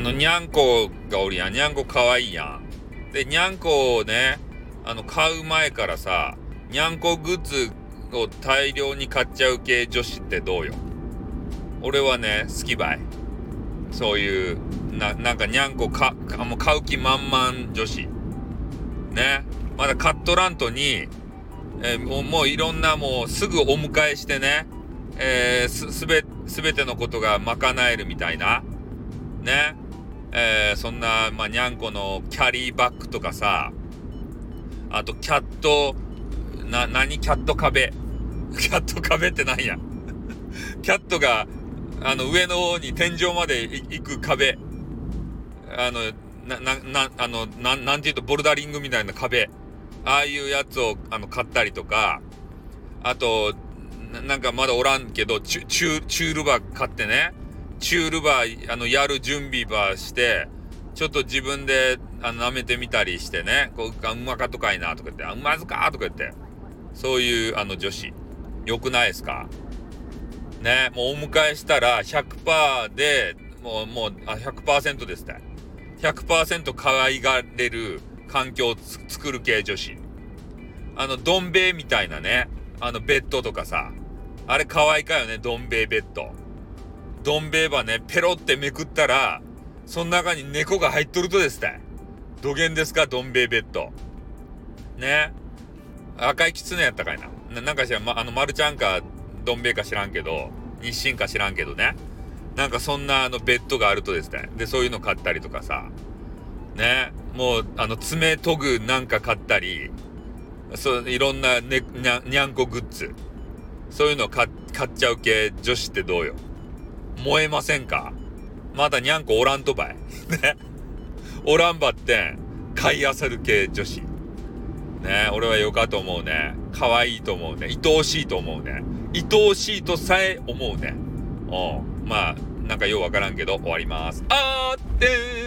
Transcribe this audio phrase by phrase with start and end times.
[0.00, 1.52] のにゃんこがおるやん。
[1.52, 3.12] にゃんこかわいいやん。
[3.12, 4.38] で、にゃんこをね、
[4.84, 6.36] あの、買う前からさ、
[6.70, 7.70] にゃんこグッズ
[8.12, 10.74] を大量に買っちゃう系女子ってどうよ。
[11.82, 13.00] 俺はね、好きばい。
[13.90, 14.58] そういう、
[14.92, 18.08] な、なんかにゃんこか、もう買う気満々女子。
[19.12, 19.44] ね。
[19.76, 21.08] まだ買っとらんとに、
[21.82, 24.66] えー、もう、もういろんなもうすぐお迎えしてね、
[25.18, 28.62] えー、す、すべ、すべてのことが賄えるみたいな。
[29.42, 29.74] ね。
[30.32, 33.72] えー、そんな、まあ、にゃんこのキャリーバッグとかさ、
[34.90, 35.94] あと、キャット、
[36.68, 37.20] な、何？
[37.20, 37.92] キャット壁。
[38.58, 39.76] キャット壁って何や？
[40.82, 41.46] キャットが、
[42.02, 44.58] あの、上の方に天井まで行く壁。
[45.76, 46.00] あの、
[46.46, 49.48] な、な、な、あの、なんなんていうと、ボルダリングみたいな壁。
[50.04, 52.20] ああいうやつを、あの、買ったりとか、
[53.02, 53.54] あと、
[54.26, 57.32] なんかまだおらんけど、チュ、チュ、チュールバー買ってね、
[57.80, 60.48] チュールバー、あの、やる準備ばして、
[60.94, 66.32] ちょっと自分で、あの、舐めてみたりしてね、こう、うまかとかいな、とか言って、あ、うまずかとか言って、
[66.92, 68.12] そういう、あの、女子。
[68.66, 69.48] 良くないですか？
[70.60, 75.36] ね、もうお迎えしたら100%で、もう、もう、あ、100%ですって。
[76.02, 78.76] 100%可愛がれる環境を
[79.08, 79.96] 作る系女子。
[80.96, 83.90] あの、どん兵衛みたいなね、あの、ベッドとかさ、
[84.46, 86.34] あれ可愛いかよね、どん兵衛ベッド。
[87.22, 89.42] どん兵衛ばね、ペロってめくったら、
[89.86, 91.78] その中に猫が入っとるとですって。
[92.42, 93.92] 土源ですか、どん兵衛ベッド。
[94.96, 95.32] ね。
[96.16, 97.28] 赤い狐やったかいな。
[97.54, 99.00] ななんかしら、ま、あの、丸ちゃんか、
[99.44, 101.94] どん兵衛か知らんけど、日清か知らんけどね。
[102.56, 104.48] なんかそんなあのベッドがあるとですね。
[104.56, 105.88] で、そういうの買ったりとかさ。
[106.76, 107.12] ね。
[107.34, 109.90] もう、あの、爪研ぐなんか買ったり、
[110.74, 113.14] そう、いろんなね、にゃにゃんこグッズ。
[113.90, 116.34] そういうの買買っちゃう系女子ってどうよ。
[117.24, 118.12] 燃えませんか？
[118.74, 119.96] まだにゃんこおらんとばい。
[120.42, 120.56] ね。
[121.44, 122.36] おらんばって、
[122.74, 124.00] 買いあさる系女子。
[125.02, 126.54] ね俺はよかと思うね。
[126.72, 127.68] 可愛いと思うね。
[127.84, 128.82] 愛おしいと思うね。
[129.14, 130.94] 愛おしいとさえ思うね。
[131.48, 132.08] うん。
[132.08, 132.36] まあ、
[132.66, 134.24] なんかようわからんけど、終わります。
[134.28, 135.40] あーってー。